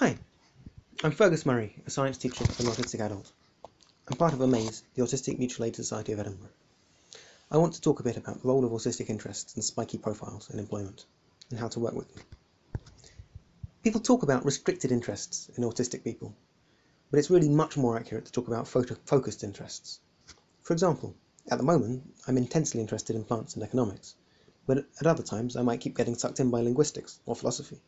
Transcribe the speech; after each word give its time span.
Hi, 0.00 0.16
I'm 1.02 1.10
Fergus 1.10 1.44
Murray, 1.44 1.74
a 1.84 1.90
science 1.90 2.18
teacher 2.18 2.44
for 2.44 2.62
an 2.62 2.68
autistic 2.68 3.00
adult. 3.00 3.32
I'm 4.06 4.16
part 4.16 4.32
of 4.32 4.40
AMAZE, 4.40 4.84
the 4.94 5.02
Autistic 5.02 5.40
Mutual 5.40 5.66
Aid 5.66 5.74
Society 5.74 6.12
of 6.12 6.20
Edinburgh. 6.20 6.52
I 7.50 7.56
want 7.56 7.74
to 7.74 7.80
talk 7.80 7.98
a 7.98 8.04
bit 8.04 8.16
about 8.16 8.40
the 8.40 8.46
role 8.46 8.64
of 8.64 8.70
autistic 8.70 9.10
interests 9.10 9.56
and 9.56 9.64
spiky 9.64 9.98
profiles 9.98 10.50
in 10.50 10.60
employment, 10.60 11.04
and 11.50 11.58
how 11.58 11.66
to 11.66 11.80
work 11.80 11.94
with 11.94 12.14
them. 12.14 12.22
People 13.82 14.00
talk 14.00 14.22
about 14.22 14.44
restricted 14.44 14.92
interests 14.92 15.50
in 15.56 15.64
autistic 15.64 16.04
people, 16.04 16.32
but 17.10 17.18
it's 17.18 17.28
really 17.28 17.48
much 17.48 17.76
more 17.76 17.98
accurate 17.98 18.26
to 18.26 18.30
talk 18.30 18.46
about 18.46 18.68
focused 18.68 19.42
interests. 19.42 19.98
For 20.62 20.74
example, 20.74 21.16
at 21.50 21.58
the 21.58 21.64
moment, 21.64 22.04
I'm 22.28 22.38
intensely 22.38 22.80
interested 22.80 23.16
in 23.16 23.24
plants 23.24 23.54
and 23.54 23.64
economics, 23.64 24.14
but 24.64 24.78
at 25.00 25.08
other 25.08 25.24
times 25.24 25.56
I 25.56 25.62
might 25.62 25.80
keep 25.80 25.96
getting 25.96 26.14
sucked 26.14 26.38
in 26.38 26.52
by 26.52 26.60
linguistics 26.60 27.18
or 27.26 27.34
philosophy. 27.34 27.80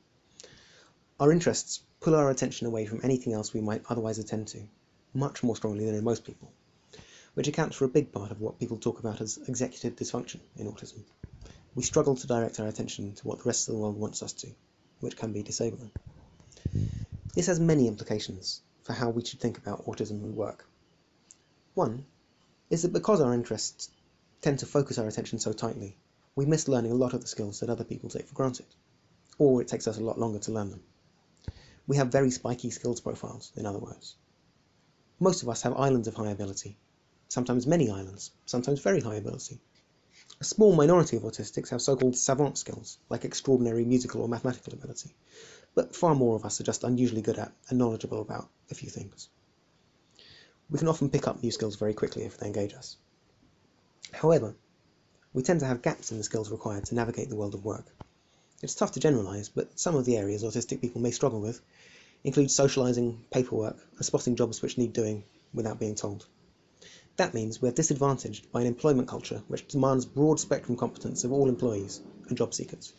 Our 1.20 1.32
interests 1.32 1.82
pull 2.00 2.14
our 2.14 2.30
attention 2.30 2.66
away 2.66 2.86
from 2.86 3.00
anything 3.02 3.34
else 3.34 3.52
we 3.52 3.60
might 3.60 3.84
otherwise 3.90 4.18
attend 4.18 4.48
to, 4.48 4.66
much 5.12 5.42
more 5.42 5.54
strongly 5.54 5.84
than 5.84 5.94
in 5.94 6.02
most 6.02 6.24
people, 6.24 6.50
which 7.34 7.46
accounts 7.46 7.76
for 7.76 7.84
a 7.84 7.88
big 7.88 8.10
part 8.10 8.30
of 8.30 8.40
what 8.40 8.58
people 8.58 8.78
talk 8.78 9.00
about 9.00 9.20
as 9.20 9.38
executive 9.46 9.96
dysfunction 9.96 10.40
in 10.56 10.66
autism. 10.66 11.04
We 11.74 11.82
struggle 11.82 12.16
to 12.16 12.26
direct 12.26 12.58
our 12.58 12.68
attention 12.68 13.12
to 13.16 13.28
what 13.28 13.36
the 13.36 13.44
rest 13.44 13.68
of 13.68 13.74
the 13.74 13.80
world 13.82 13.98
wants 13.98 14.22
us 14.22 14.32
to, 14.32 14.48
which 15.00 15.18
can 15.18 15.34
be 15.34 15.42
disabling. 15.42 15.90
This 17.34 17.48
has 17.48 17.60
many 17.60 17.86
implications 17.86 18.62
for 18.84 18.94
how 18.94 19.10
we 19.10 19.22
should 19.22 19.40
think 19.40 19.58
about 19.58 19.84
autism 19.84 20.24
and 20.24 20.34
work. 20.34 20.66
One 21.74 22.06
is 22.70 22.80
that 22.80 22.94
because 22.94 23.20
our 23.20 23.34
interests 23.34 23.90
tend 24.40 24.60
to 24.60 24.64
focus 24.64 24.96
our 24.96 25.06
attention 25.06 25.38
so 25.38 25.52
tightly, 25.52 25.98
we 26.34 26.46
miss 26.46 26.66
learning 26.66 26.92
a 26.92 27.02
lot 27.02 27.12
of 27.12 27.20
the 27.20 27.28
skills 27.28 27.60
that 27.60 27.68
other 27.68 27.84
people 27.84 28.08
take 28.08 28.26
for 28.26 28.34
granted, 28.34 28.74
or 29.36 29.60
it 29.60 29.68
takes 29.68 29.86
us 29.86 29.98
a 29.98 30.02
lot 30.02 30.18
longer 30.18 30.38
to 30.38 30.52
learn 30.52 30.70
them. 30.70 30.82
We 31.90 31.96
have 31.96 32.12
very 32.12 32.30
spiky 32.30 32.70
skills 32.70 33.00
profiles, 33.00 33.50
in 33.56 33.66
other 33.66 33.80
words. 33.80 34.14
Most 35.18 35.42
of 35.42 35.48
us 35.48 35.62
have 35.62 35.74
islands 35.76 36.06
of 36.06 36.14
high 36.14 36.30
ability, 36.30 36.78
sometimes 37.26 37.66
many 37.66 37.90
islands, 37.90 38.30
sometimes 38.46 38.78
very 38.78 39.00
high 39.00 39.16
ability. 39.16 39.58
A 40.40 40.44
small 40.44 40.72
minority 40.72 41.16
of 41.16 41.24
autistics 41.24 41.70
have 41.70 41.82
so-called 41.82 42.16
savant 42.16 42.58
skills, 42.58 42.98
like 43.08 43.24
extraordinary 43.24 43.84
musical 43.84 44.22
or 44.22 44.28
mathematical 44.28 44.72
ability, 44.72 45.16
but 45.74 45.96
far 45.96 46.14
more 46.14 46.36
of 46.36 46.44
us 46.44 46.60
are 46.60 46.70
just 46.70 46.84
unusually 46.84 47.22
good 47.22 47.40
at 47.40 47.52
and 47.68 47.80
knowledgeable 47.80 48.20
about 48.20 48.48
a 48.70 48.76
few 48.76 48.88
things. 48.88 49.28
We 50.70 50.78
can 50.78 50.86
often 50.86 51.10
pick 51.10 51.26
up 51.26 51.42
new 51.42 51.50
skills 51.50 51.74
very 51.74 51.94
quickly 51.94 52.22
if 52.22 52.38
they 52.38 52.46
engage 52.46 52.74
us. 52.74 52.98
However, 54.12 54.54
we 55.32 55.42
tend 55.42 55.58
to 55.58 55.66
have 55.66 55.82
gaps 55.82 56.12
in 56.12 56.18
the 56.18 56.22
skills 56.22 56.52
required 56.52 56.84
to 56.84 56.94
navigate 56.94 57.30
the 57.30 57.34
world 57.34 57.54
of 57.56 57.64
work. 57.64 57.86
It's 58.62 58.74
tough 58.74 58.92
to 58.92 59.00
generalize, 59.00 59.48
but 59.48 59.80
some 59.80 59.96
of 59.96 60.04
the 60.04 60.18
areas 60.18 60.42
autistic 60.42 60.82
people 60.82 61.00
may 61.00 61.12
struggle 61.12 61.40
with 61.40 61.62
include 62.24 62.50
socializing, 62.50 63.24
paperwork, 63.30 63.78
and 63.96 64.04
spotting 64.04 64.36
jobs 64.36 64.60
which 64.60 64.76
need 64.76 64.92
doing 64.92 65.24
without 65.54 65.78
being 65.80 65.94
told. 65.94 66.26
That 67.16 67.32
means 67.32 67.62
we're 67.62 67.72
disadvantaged 67.72 68.52
by 68.52 68.60
an 68.60 68.66
employment 68.66 69.08
culture 69.08 69.42
which 69.48 69.66
demands 69.66 70.04
broad 70.04 70.38
spectrum 70.38 70.76
competence 70.76 71.24
of 71.24 71.32
all 71.32 71.48
employees 71.48 72.02
and 72.28 72.36
job 72.36 72.52
seekers, 72.52 72.92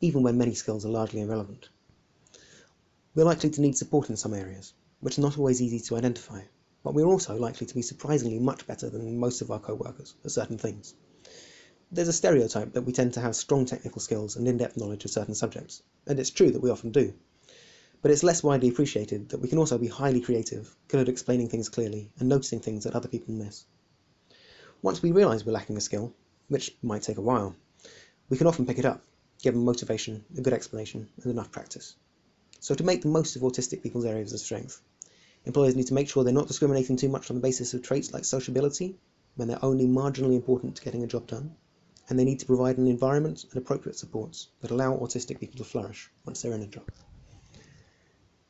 even 0.00 0.24
when 0.24 0.36
many 0.36 0.54
skills 0.54 0.84
are 0.84 0.88
largely 0.90 1.20
irrelevant. 1.20 1.68
We're 3.14 3.24
likely 3.24 3.50
to 3.50 3.60
need 3.60 3.76
support 3.76 4.10
in 4.10 4.16
some 4.16 4.34
areas, 4.34 4.74
which 4.98 5.16
are 5.16 5.22
not 5.22 5.38
always 5.38 5.62
easy 5.62 5.78
to 5.78 5.96
identify, 5.96 6.40
but 6.82 6.94
we're 6.94 7.06
also 7.06 7.36
likely 7.36 7.68
to 7.68 7.74
be 7.74 7.82
surprisingly 7.82 8.40
much 8.40 8.66
better 8.66 8.90
than 8.90 9.16
most 9.16 9.42
of 9.42 9.50
our 9.52 9.60
co-workers 9.60 10.14
at 10.24 10.32
certain 10.32 10.58
things. 10.58 10.94
There's 11.94 12.08
a 12.08 12.12
stereotype 12.14 12.72
that 12.72 12.86
we 12.86 12.94
tend 12.94 13.12
to 13.12 13.20
have 13.20 13.36
strong 13.36 13.66
technical 13.66 14.00
skills 14.00 14.36
and 14.36 14.48
in-depth 14.48 14.78
knowledge 14.78 15.04
of 15.04 15.10
certain 15.10 15.34
subjects, 15.34 15.82
and 16.06 16.18
it's 16.18 16.30
true 16.30 16.50
that 16.50 16.62
we 16.62 16.70
often 16.70 16.90
do. 16.90 17.12
But 18.00 18.10
it's 18.10 18.22
less 18.22 18.42
widely 18.42 18.70
appreciated 18.70 19.28
that 19.28 19.42
we 19.42 19.48
can 19.48 19.58
also 19.58 19.76
be 19.76 19.88
highly 19.88 20.22
creative, 20.22 20.74
good 20.88 21.00
at 21.00 21.10
explaining 21.10 21.50
things 21.50 21.68
clearly, 21.68 22.10
and 22.18 22.30
noticing 22.30 22.60
things 22.60 22.84
that 22.84 22.94
other 22.96 23.08
people 23.08 23.34
miss. 23.34 23.66
Once 24.80 25.02
we 25.02 25.12
realise 25.12 25.44
we're 25.44 25.52
lacking 25.52 25.76
a 25.76 25.82
skill, 25.82 26.14
which 26.48 26.74
might 26.82 27.02
take 27.02 27.18
a 27.18 27.20
while, 27.20 27.54
we 28.30 28.38
can 28.38 28.46
often 28.46 28.64
pick 28.64 28.78
it 28.78 28.86
up, 28.86 29.04
given 29.42 29.62
motivation, 29.62 30.24
a 30.38 30.40
good 30.40 30.54
explanation, 30.54 31.10
and 31.22 31.30
enough 31.30 31.52
practice. 31.52 31.94
So 32.58 32.74
to 32.74 32.84
make 32.84 33.02
the 33.02 33.08
most 33.08 33.36
of 33.36 33.42
autistic 33.42 33.82
people's 33.82 34.06
areas 34.06 34.32
of 34.32 34.40
strength, 34.40 34.80
employers 35.44 35.76
need 35.76 35.88
to 35.88 35.94
make 35.94 36.08
sure 36.08 36.24
they're 36.24 36.32
not 36.32 36.48
discriminating 36.48 36.96
too 36.96 37.10
much 37.10 37.28
on 37.30 37.36
the 37.36 37.42
basis 37.42 37.74
of 37.74 37.82
traits 37.82 38.14
like 38.14 38.24
sociability, 38.24 38.96
when 39.34 39.46
they're 39.46 39.62
only 39.62 39.86
marginally 39.86 40.36
important 40.36 40.76
to 40.76 40.82
getting 40.82 41.02
a 41.02 41.06
job 41.06 41.26
done, 41.26 41.54
and 42.08 42.18
they 42.18 42.24
need 42.24 42.40
to 42.40 42.46
provide 42.46 42.78
an 42.78 42.86
environment 42.86 43.44
and 43.44 43.56
appropriate 43.56 43.96
supports 43.96 44.48
that 44.60 44.70
allow 44.70 44.96
autistic 44.96 45.40
people 45.40 45.58
to 45.58 45.64
flourish 45.64 46.10
once 46.24 46.42
they're 46.42 46.52
in 46.52 46.62
a 46.62 46.66
job. 46.66 46.88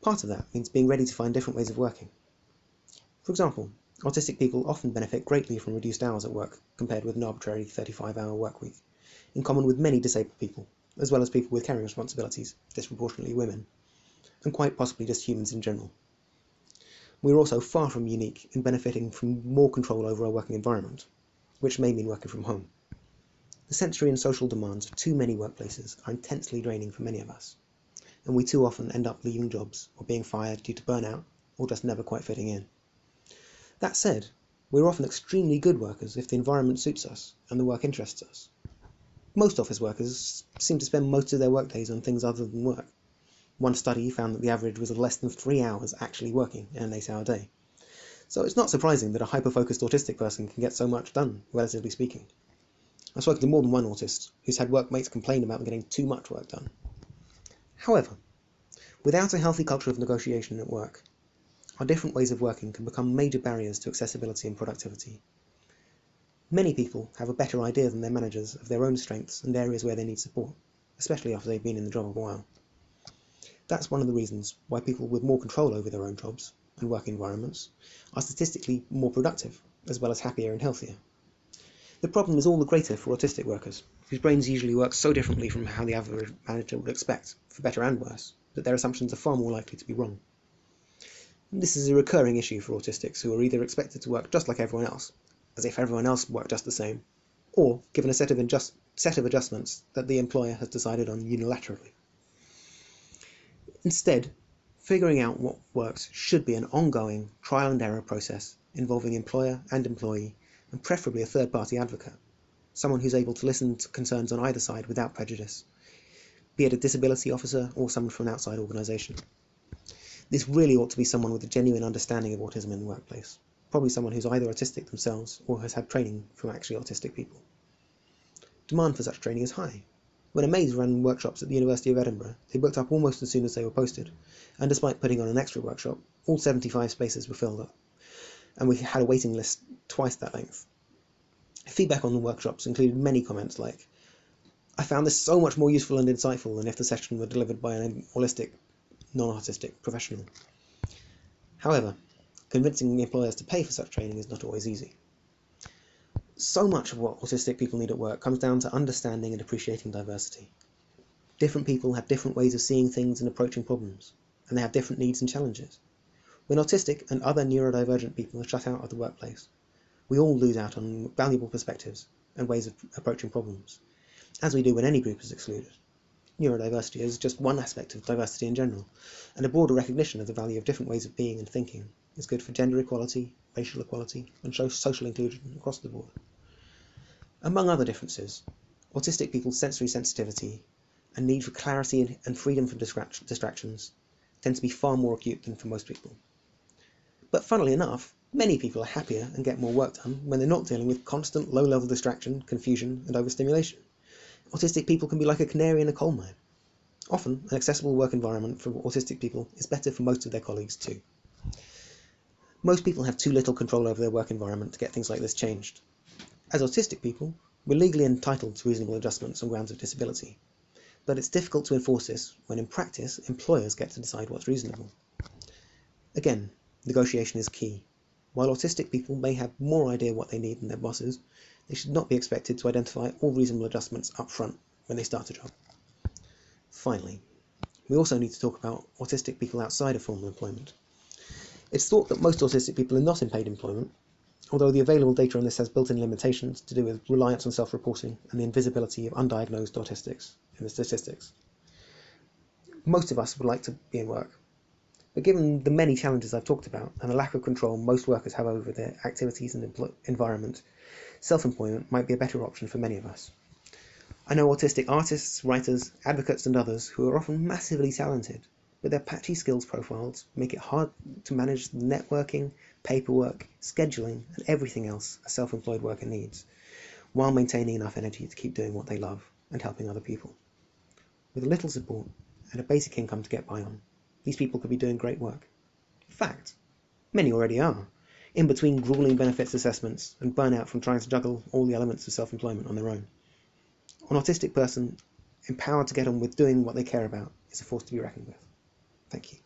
Part 0.02 0.24
of 0.24 0.30
that 0.30 0.46
means 0.52 0.68
being 0.68 0.88
ready 0.88 1.04
to 1.04 1.14
find 1.14 1.32
different 1.32 1.56
ways 1.56 1.70
of 1.70 1.78
working. 1.78 2.08
For 3.22 3.30
example, 3.30 3.70
autistic 4.00 4.38
people 4.38 4.68
often 4.68 4.90
benefit 4.90 5.24
greatly 5.24 5.58
from 5.58 5.74
reduced 5.74 6.02
hours 6.02 6.24
at 6.24 6.32
work 6.32 6.60
compared 6.76 7.04
with 7.04 7.14
an 7.14 7.22
arbitrary 7.22 7.64
35 7.64 8.18
hour 8.18 8.34
work 8.34 8.60
week, 8.60 8.74
in 9.34 9.44
common 9.44 9.64
with 9.64 9.78
many 9.78 10.00
disabled 10.00 10.38
people, 10.40 10.66
as 10.98 11.12
well 11.12 11.22
as 11.22 11.30
people 11.30 11.50
with 11.50 11.64
caring 11.64 11.84
responsibilities, 11.84 12.56
disproportionately 12.74 13.32
women, 13.32 13.64
and 14.42 14.52
quite 14.52 14.76
possibly 14.76 15.06
just 15.06 15.24
humans 15.24 15.52
in 15.52 15.62
general. 15.62 15.90
We 17.22 17.30
are 17.30 17.36
also 17.36 17.60
far 17.60 17.88
from 17.88 18.08
unique 18.08 18.50
in 18.52 18.62
benefiting 18.62 19.12
from 19.12 19.46
more 19.46 19.70
control 19.70 20.06
over 20.06 20.24
our 20.24 20.30
working 20.32 20.56
environment, 20.56 21.06
which 21.60 21.78
may 21.78 21.92
mean 21.92 22.06
working 22.06 22.30
from 22.30 22.42
home. 22.42 22.68
The 23.68 23.74
sensory 23.74 24.08
and 24.08 24.18
social 24.18 24.48
demands 24.48 24.86
of 24.86 24.96
too 24.96 25.14
many 25.14 25.36
workplaces 25.36 25.96
are 26.06 26.12
intensely 26.12 26.60
draining 26.60 26.90
for 26.90 27.02
many 27.02 27.20
of 27.20 27.30
us, 27.30 27.56
and 28.24 28.34
we 28.34 28.44
too 28.44 28.66
often 28.66 28.92
end 28.92 29.06
up 29.06 29.24
leaving 29.24 29.50
jobs 29.50 29.88
or 29.96 30.04
being 30.04 30.24
fired 30.24 30.62
due 30.62 30.74
to 30.74 30.82
burnout 30.82 31.24
or 31.58 31.66
just 31.66 31.84
never 31.84 32.02
quite 32.02 32.24
fitting 32.24 32.48
in. 32.48 32.66
That 33.78 33.96
said, 33.96 34.26
we're 34.70 34.88
often 34.88 35.04
extremely 35.04 35.58
good 35.58 35.78
workers 35.78 36.16
if 36.16 36.28
the 36.28 36.36
environment 36.36 36.80
suits 36.80 37.06
us 37.06 37.34
and 37.50 37.60
the 37.60 37.64
work 37.64 37.84
interests 37.84 38.22
us. 38.22 38.48
Most 39.34 39.58
office 39.58 39.80
workers 39.80 40.44
seem 40.58 40.78
to 40.78 40.84
spend 40.84 41.10
most 41.10 41.32
of 41.32 41.38
their 41.38 41.50
workdays 41.50 41.90
on 41.90 42.00
things 42.00 42.24
other 42.24 42.46
than 42.46 42.64
work. 42.64 42.86
One 43.58 43.74
study 43.74 44.10
found 44.10 44.34
that 44.34 44.42
the 44.42 44.50
average 44.50 44.78
was 44.78 44.90
less 44.96 45.18
than 45.18 45.30
three 45.30 45.62
hours 45.62 45.94
actually 46.00 46.32
working 46.32 46.68
in 46.74 46.82
an 46.82 46.92
eight 46.92 47.08
hour 47.08 47.22
day. 47.22 47.48
So 48.28 48.42
it's 48.42 48.56
not 48.56 48.70
surprising 48.70 49.12
that 49.12 49.22
a 49.22 49.26
hyper 49.26 49.50
focused 49.50 49.82
autistic 49.82 50.16
person 50.16 50.48
can 50.48 50.62
get 50.62 50.72
so 50.72 50.88
much 50.88 51.12
done, 51.12 51.42
relatively 51.52 51.90
speaking. 51.90 52.26
I've 53.14 53.22
spoken 53.22 53.42
to 53.42 53.46
more 53.46 53.62
than 53.62 53.70
one 53.70 53.84
artist 53.84 54.30
who's 54.44 54.56
had 54.56 54.70
workmates 54.70 55.08
complain 55.08 55.44
about 55.44 55.58
them 55.58 55.64
getting 55.64 55.82
too 55.82 56.06
much 56.06 56.30
work 56.30 56.48
done. 56.48 56.70
However, 57.76 58.16
without 59.04 59.34
a 59.34 59.38
healthy 59.38 59.64
culture 59.64 59.90
of 59.90 59.98
negotiation 59.98 60.60
at 60.60 60.70
work, 60.70 61.02
our 61.78 61.84
different 61.84 62.16
ways 62.16 62.30
of 62.30 62.40
working 62.40 62.72
can 62.72 62.84
become 62.84 63.14
major 63.14 63.38
barriers 63.38 63.80
to 63.80 63.90
accessibility 63.90 64.48
and 64.48 64.56
productivity. 64.56 65.20
Many 66.50 66.72
people 66.74 67.10
have 67.18 67.28
a 67.28 67.34
better 67.34 67.60
idea 67.60 67.90
than 67.90 68.00
their 68.00 68.10
managers 68.10 68.54
of 68.54 68.68
their 68.68 68.84
own 68.84 68.96
strengths 68.96 69.42
and 69.42 69.56
areas 69.56 69.84
where 69.84 69.96
they 69.96 70.04
need 70.04 70.18
support, 70.18 70.52
especially 70.98 71.34
after 71.34 71.48
they've 71.48 71.62
been 71.62 71.76
in 71.76 71.84
the 71.84 71.90
job 71.90 72.06
a 72.06 72.10
while. 72.10 72.46
That's 73.68 73.90
one 73.90 74.00
of 74.00 74.06
the 74.06 74.12
reasons 74.12 74.54
why 74.68 74.80
people 74.80 75.06
with 75.06 75.22
more 75.22 75.38
control 75.38 75.74
over 75.74 75.90
their 75.90 76.04
own 76.04 76.16
jobs 76.16 76.52
and 76.78 76.88
work 76.88 77.08
environments 77.08 77.68
are 78.14 78.22
statistically 78.22 78.84
more 78.90 79.10
productive, 79.10 79.60
as 79.88 80.00
well 80.00 80.10
as 80.10 80.20
happier 80.20 80.52
and 80.52 80.62
healthier. 80.62 80.94
The 82.02 82.08
problem 82.08 82.36
is 82.36 82.46
all 82.46 82.58
the 82.58 82.64
greater 82.64 82.96
for 82.96 83.16
autistic 83.16 83.44
workers, 83.44 83.84
whose 84.10 84.18
brains 84.18 84.48
usually 84.48 84.74
work 84.74 84.92
so 84.92 85.12
differently 85.12 85.48
from 85.48 85.64
how 85.64 85.84
the 85.84 85.94
average 85.94 86.34
manager 86.48 86.76
would 86.76 86.90
expect, 86.90 87.36
for 87.48 87.62
better 87.62 87.80
and 87.84 88.00
worse, 88.00 88.32
that 88.54 88.64
their 88.64 88.74
assumptions 88.74 89.12
are 89.12 89.22
far 89.24 89.36
more 89.36 89.52
likely 89.52 89.78
to 89.78 89.84
be 89.84 89.94
wrong. 89.94 90.18
This 91.52 91.76
is 91.76 91.86
a 91.86 91.94
recurring 91.94 92.38
issue 92.38 92.60
for 92.60 92.76
autistics 92.76 93.20
who 93.20 93.32
are 93.32 93.40
either 93.40 93.62
expected 93.62 94.02
to 94.02 94.10
work 94.10 94.32
just 94.32 94.48
like 94.48 94.58
everyone 94.58 94.88
else, 94.88 95.12
as 95.56 95.64
if 95.64 95.78
everyone 95.78 96.06
else 96.06 96.28
worked 96.28 96.50
just 96.50 96.64
the 96.64 96.72
same, 96.72 97.04
or 97.52 97.80
given 97.92 98.10
a 98.10 98.14
set 98.14 98.32
of, 98.32 98.38
adjust 98.40 98.74
set 98.96 99.16
of 99.16 99.24
adjustments 99.24 99.84
that 99.92 100.08
the 100.08 100.18
employer 100.18 100.54
has 100.54 100.70
decided 100.70 101.08
on 101.08 101.22
unilaterally. 101.22 101.92
Instead, 103.84 104.28
figuring 104.80 105.20
out 105.20 105.38
what 105.38 105.58
works 105.72 106.08
should 106.10 106.44
be 106.44 106.56
an 106.56 106.64
ongoing 106.72 107.30
trial 107.42 107.70
and 107.70 107.80
error 107.80 108.02
process 108.02 108.56
involving 108.74 109.12
employer 109.12 109.62
and 109.70 109.86
employee 109.86 110.34
and 110.72 110.82
preferably 110.82 111.20
a 111.20 111.26
third-party 111.26 111.76
advocate, 111.76 112.14
someone 112.72 112.98
who's 112.98 113.14
able 113.14 113.34
to 113.34 113.44
listen 113.44 113.76
to 113.76 113.88
concerns 113.88 114.32
on 114.32 114.40
either 114.40 114.58
side 114.58 114.86
without 114.86 115.14
prejudice, 115.14 115.64
be 116.56 116.64
it 116.64 116.72
a 116.72 116.78
disability 116.78 117.30
officer 117.30 117.70
or 117.74 117.90
someone 117.90 118.10
from 118.10 118.26
an 118.26 118.32
outside 118.32 118.58
organisation. 118.58 119.14
This 120.30 120.48
really 120.48 120.76
ought 120.76 120.88
to 120.90 120.96
be 120.96 121.04
someone 121.04 121.32
with 121.32 121.44
a 121.44 121.46
genuine 121.46 121.84
understanding 121.84 122.32
of 122.32 122.40
autism 122.40 122.72
in 122.72 122.80
the 122.80 122.86
workplace, 122.86 123.38
probably 123.70 123.90
someone 123.90 124.14
who's 124.14 124.24
either 124.24 124.46
autistic 124.46 124.86
themselves 124.86 125.42
or 125.46 125.60
has 125.60 125.74
had 125.74 125.90
training 125.90 126.24
from 126.34 126.50
actually 126.50 126.76
autistic 126.76 127.14
people. 127.14 127.38
Demand 128.66 128.96
for 128.96 129.02
such 129.02 129.20
training 129.20 129.42
is 129.42 129.50
high. 129.50 129.82
When 130.32 130.46
AMAZE 130.46 130.74
ran 130.74 131.02
workshops 131.02 131.42
at 131.42 131.50
the 131.50 131.54
University 131.54 131.90
of 131.90 131.98
Edinburgh, 131.98 132.36
they 132.50 132.58
booked 132.58 132.78
up 132.78 132.90
almost 132.90 133.22
as 133.22 133.30
soon 133.30 133.44
as 133.44 133.54
they 133.54 133.64
were 133.64 133.70
posted, 133.70 134.10
and 134.58 134.70
despite 134.70 135.02
putting 135.02 135.20
on 135.20 135.28
an 135.28 135.36
extra 135.36 135.60
workshop, 135.60 135.98
all 136.24 136.38
75 136.38 136.90
spaces 136.90 137.28
were 137.28 137.34
filled 137.34 137.60
up 137.60 137.74
and 138.56 138.68
we 138.68 138.76
had 138.76 139.02
a 139.02 139.06
waiting 139.06 139.34
list 139.34 139.60
twice 139.88 140.16
that 140.16 140.34
length. 140.34 140.66
Feedback 141.66 142.04
on 142.04 142.12
the 142.12 142.18
workshops 142.18 142.66
included 142.66 142.96
many 142.96 143.22
comments 143.22 143.58
like, 143.58 143.86
I 144.78 144.84
found 144.84 145.06
this 145.06 145.20
so 145.20 145.40
much 145.40 145.58
more 145.58 145.70
useful 145.70 145.98
and 145.98 146.08
insightful 146.08 146.56
than 146.56 146.66
if 146.66 146.76
the 146.76 146.84
session 146.84 147.18
were 147.18 147.26
delivered 147.26 147.60
by 147.60 147.76
an 147.76 148.04
allistic 148.14 148.50
non-autistic 149.14 149.72
professional. 149.82 150.24
However, 151.58 151.94
convincing 152.48 152.98
employers 152.98 153.36
to 153.36 153.44
pay 153.44 153.62
for 153.62 153.72
such 153.72 153.90
training 153.90 154.18
is 154.18 154.30
not 154.30 154.44
always 154.44 154.66
easy. 154.66 154.94
So 156.36 156.66
much 156.66 156.92
of 156.92 156.98
what 156.98 157.20
autistic 157.20 157.58
people 157.58 157.78
need 157.78 157.90
at 157.90 157.98
work 157.98 158.20
comes 158.20 158.38
down 158.38 158.60
to 158.60 158.74
understanding 158.74 159.32
and 159.32 159.40
appreciating 159.40 159.92
diversity. 159.92 160.50
Different 161.38 161.66
people 161.66 161.94
have 161.94 162.08
different 162.08 162.36
ways 162.36 162.54
of 162.54 162.60
seeing 162.60 162.90
things 162.90 163.20
and 163.20 163.28
approaching 163.28 163.64
problems, 163.64 164.12
and 164.48 164.56
they 164.56 164.62
have 164.62 164.72
different 164.72 165.00
needs 165.00 165.20
and 165.20 165.30
challenges. 165.30 165.78
When 166.48 166.58
autistic 166.58 167.10
and 167.10 167.22
other 167.22 167.44
neurodivergent 167.44 168.14
people 168.14 168.40
are 168.40 168.48
shut 168.48 168.66
out 168.66 168.82
of 168.82 168.90
the 168.90 168.96
workplace, 168.96 169.48
we 170.08 170.18
all 170.18 170.36
lose 170.36 170.58
out 170.58 170.76
on 170.76 171.10
valuable 171.16 171.48
perspectives 171.48 172.06
and 172.36 172.46
ways 172.46 172.66
of 172.66 172.74
approaching 172.96 173.30
problems, 173.30 173.78
as 174.42 174.52
we 174.52 174.62
do 174.62 174.74
when 174.74 174.84
any 174.84 175.00
group 175.00 175.22
is 175.22 175.32
excluded. 175.32 175.72
Neurodiversity 176.38 177.00
is 177.00 177.16
just 177.16 177.40
one 177.40 177.58
aspect 177.58 177.94
of 177.94 178.04
diversity 178.04 178.46
in 178.48 178.54
general, 178.54 178.86
and 179.34 179.46
a 179.46 179.48
broader 179.48 179.72
recognition 179.72 180.20
of 180.20 180.26
the 180.26 180.34
value 180.34 180.58
of 180.58 180.64
different 180.64 180.90
ways 180.90 181.06
of 181.06 181.16
being 181.16 181.38
and 181.38 181.48
thinking 181.48 181.88
is 182.16 182.26
good 182.26 182.42
for 182.42 182.52
gender 182.52 182.78
equality, 182.80 183.32
racial 183.56 183.80
equality, 183.80 184.30
and 184.42 184.54
social 184.54 185.06
inclusion 185.06 185.54
across 185.56 185.78
the 185.78 185.88
board. 185.88 186.10
Among 187.40 187.70
other 187.70 187.86
differences, 187.86 188.42
autistic 188.94 189.32
people's 189.32 189.58
sensory 189.58 189.88
sensitivity 189.88 190.62
and 191.16 191.26
need 191.26 191.44
for 191.44 191.52
clarity 191.52 192.18
and 192.26 192.36
freedom 192.36 192.66
from 192.66 192.78
distractions 192.78 193.92
tend 194.42 194.56
to 194.56 194.62
be 194.62 194.68
far 194.68 194.98
more 194.98 195.14
acute 195.14 195.44
than 195.44 195.56
for 195.56 195.68
most 195.68 195.86
people. 195.86 196.14
But 197.32 197.44
funnily 197.44 197.72
enough, 197.72 198.14
many 198.34 198.58
people 198.58 198.82
are 198.82 198.98
happier 198.98 199.30
and 199.34 199.42
get 199.42 199.58
more 199.58 199.72
work 199.72 199.94
done 199.94 200.20
when 200.26 200.38
they're 200.38 200.46
not 200.46 200.66
dealing 200.66 200.86
with 200.86 201.06
constant 201.06 201.52
low 201.52 201.64
level 201.64 201.88
distraction, 201.88 202.42
confusion, 202.42 203.04
and 203.06 203.16
overstimulation. 203.16 203.78
Autistic 204.50 204.86
people 204.86 205.08
can 205.08 205.18
be 205.18 205.24
like 205.24 205.40
a 205.40 205.46
canary 205.46 205.80
in 205.80 205.88
a 205.88 205.94
coal 205.94 206.12
mine. 206.12 206.34
Often, 207.10 207.44
an 207.48 207.56
accessible 207.56 207.94
work 207.94 208.12
environment 208.12 208.60
for 208.60 208.70
autistic 208.70 209.18
people 209.18 209.48
is 209.56 209.64
better 209.64 209.90
for 209.90 210.02
most 210.02 210.26
of 210.26 210.32
their 210.32 210.42
colleagues 210.42 210.76
too. 210.76 211.00
Most 212.62 212.84
people 212.84 213.04
have 213.04 213.16
too 213.16 213.32
little 213.32 213.54
control 213.54 213.88
over 213.88 213.98
their 213.98 214.10
work 214.10 214.30
environment 214.30 214.74
to 214.74 214.78
get 214.78 214.92
things 214.92 215.08
like 215.08 215.20
this 215.20 215.32
changed. 215.32 215.80
As 216.52 216.60
autistic 216.60 217.00
people, 217.00 217.32
we're 217.64 217.78
legally 217.78 218.04
entitled 218.04 218.56
to 218.56 218.68
reasonable 218.68 218.96
adjustments 218.96 219.42
on 219.42 219.48
grounds 219.48 219.70
of 219.70 219.78
disability, 219.78 220.36
but 221.06 221.16
it's 221.16 221.30
difficult 221.30 221.64
to 221.64 221.74
enforce 221.74 222.08
this 222.08 222.34
when 222.46 222.58
in 222.58 222.66
practice 222.66 223.18
employers 223.30 223.74
get 223.74 223.90
to 223.92 224.00
decide 224.00 224.28
what's 224.28 224.48
reasonable. 224.48 224.90
Again, 226.14 226.50
negotiation 226.84 227.40
is 227.40 227.48
key. 227.48 227.82
While 228.34 228.48
autistic 228.48 228.90
people 228.90 229.14
may 229.14 229.34
have 229.34 229.50
more 229.58 229.90
idea 229.90 230.14
what 230.14 230.30
they 230.30 230.38
need 230.38 230.60
than 230.60 230.68
their 230.68 230.76
bosses, 230.76 231.20
they 231.68 231.74
should 231.74 231.90
not 231.90 232.08
be 232.08 232.16
expected 232.16 232.58
to 232.58 232.68
identify 232.68 233.10
all 233.20 233.32
reasonable 233.32 233.66
adjustments 233.66 234.12
up 234.18 234.30
front 234.30 234.58
when 234.86 234.96
they 234.96 235.04
start 235.04 235.30
a 235.30 235.34
job. 235.34 235.50
Finally, 236.70 237.20
we 237.88 237.96
also 237.96 238.18
need 238.18 238.32
to 238.32 238.40
talk 238.40 238.58
about 238.58 238.86
autistic 238.98 239.38
people 239.38 239.60
outside 239.60 239.96
of 239.96 240.02
formal 240.02 240.28
employment. 240.28 240.72
It's 241.70 241.88
thought 241.88 242.08
that 242.08 242.20
most 242.20 242.40
autistic 242.40 242.76
people 242.76 242.96
are 242.96 243.02
not 243.02 243.22
in 243.22 243.30
paid 243.30 243.46
employment, 243.46 243.90
although 244.50 244.70
the 244.70 244.80
available 244.80 245.14
data 245.14 245.38
on 245.38 245.44
this 245.44 245.58
has 245.58 245.68
built-in 245.68 246.00
limitations 246.00 246.60
to 246.62 246.74
do 246.74 246.84
with 246.84 247.00
reliance 247.08 247.46
on 247.46 247.52
self-reporting 247.52 248.16
and 248.30 248.40
the 248.40 248.44
invisibility 248.44 249.06
of 249.06 249.12
undiagnosed 249.14 249.72
autistics 249.72 250.32
in 250.58 250.64
the 250.64 250.70
statistics. 250.70 251.32
Most 252.84 253.10
of 253.10 253.18
us 253.18 253.38
would 253.38 253.46
like 253.46 253.62
to 253.62 253.72
be 253.90 254.00
in 254.00 254.06
work, 254.06 254.30
but 255.14 255.22
given 255.22 255.62
the 255.62 255.70
many 255.70 255.94
challenges 255.94 256.34
I've 256.34 256.44
talked 256.44 256.66
about 256.66 256.92
and 257.00 257.10
the 257.10 257.16
lack 257.16 257.34
of 257.34 257.42
control 257.42 257.76
most 257.76 258.08
workers 258.08 258.32
have 258.34 258.46
over 258.46 258.72
their 258.72 258.96
activities 259.04 259.54
and 259.54 259.94
environment, 260.06 260.62
self-employment 261.20 261.90
might 261.90 262.06
be 262.06 262.14
a 262.14 262.18
better 262.18 262.44
option 262.44 262.68
for 262.68 262.78
many 262.78 262.96
of 262.96 263.06
us. 263.06 263.30
I 264.26 264.34
know 264.34 264.48
autistic 264.48 264.86
artists, 264.88 265.44
writers, 265.44 265.90
advocates 266.04 266.46
and 266.46 266.56
others 266.56 266.88
who 266.88 267.08
are 267.08 267.18
often 267.18 267.46
massively 267.46 267.92
talented 267.92 268.40
but 268.82 268.90
their 268.90 269.00
patchy 269.00 269.34
skills 269.34 269.64
profiles 269.64 270.24
make 270.34 270.52
it 270.52 270.58
hard 270.58 270.90
to 271.24 271.34
manage 271.34 271.68
the 271.68 271.78
networking, 271.78 272.50
paperwork, 272.82 273.48
scheduling, 273.60 274.22
and 274.34 274.44
everything 274.48 274.88
else 274.88 275.20
a 275.24 275.30
self 275.30 275.52
employed 275.52 275.80
worker 275.80 276.06
needs, 276.06 276.44
while 277.12 277.30
maintaining 277.30 277.76
enough 277.76 277.96
energy 277.96 278.26
to 278.26 278.36
keep 278.36 278.54
doing 278.54 278.74
what 278.74 278.86
they 278.86 278.96
love 278.96 279.24
and 279.52 279.62
helping 279.62 279.88
other 279.88 280.00
people. 280.00 280.34
With 281.34 281.44
a 281.44 281.48
little 281.48 281.70
support 281.70 282.08
and 282.50 282.60
a 282.60 282.64
basic 282.64 282.98
income 282.98 283.22
to 283.22 283.30
get 283.30 283.46
by 283.46 283.62
on, 283.62 283.80
these 284.24 284.36
people 284.36 284.60
could 284.60 284.70
be 284.70 284.76
doing 284.76 284.96
great 284.96 285.18
work. 285.18 285.48
In 286.08 286.14
fact, 286.14 286.54
many 287.12 287.32
already 287.32 287.60
are, 287.60 287.86
in 288.34 288.46
between 288.46 288.80
grueling 288.80 289.16
benefits 289.16 289.54
assessments 289.54 290.14
and 290.20 290.34
burnout 290.34 290.68
from 290.68 290.80
trying 290.80 291.00
to 291.00 291.08
juggle 291.08 291.42
all 291.52 291.66
the 291.66 291.74
elements 291.74 292.06
of 292.06 292.12
self 292.12 292.32
employment 292.32 292.66
on 292.68 292.74
their 292.74 292.88
own. 292.88 293.06
An 294.10 294.16
autistic 294.16 294.54
person 294.54 294.96
empowered 295.48 295.88
to 295.88 295.94
get 295.94 296.08
on 296.08 296.20
with 296.20 296.36
doing 296.36 296.64
what 296.64 296.74
they 296.74 296.84
care 296.84 297.04
about 297.04 297.32
is 297.50 297.60
a 297.60 297.64
force 297.64 297.82
to 297.84 297.92
be 297.92 298.00
reckoned 298.00 298.26
with. 298.26 298.46
Thank 299.10 299.32
you. 299.32 299.38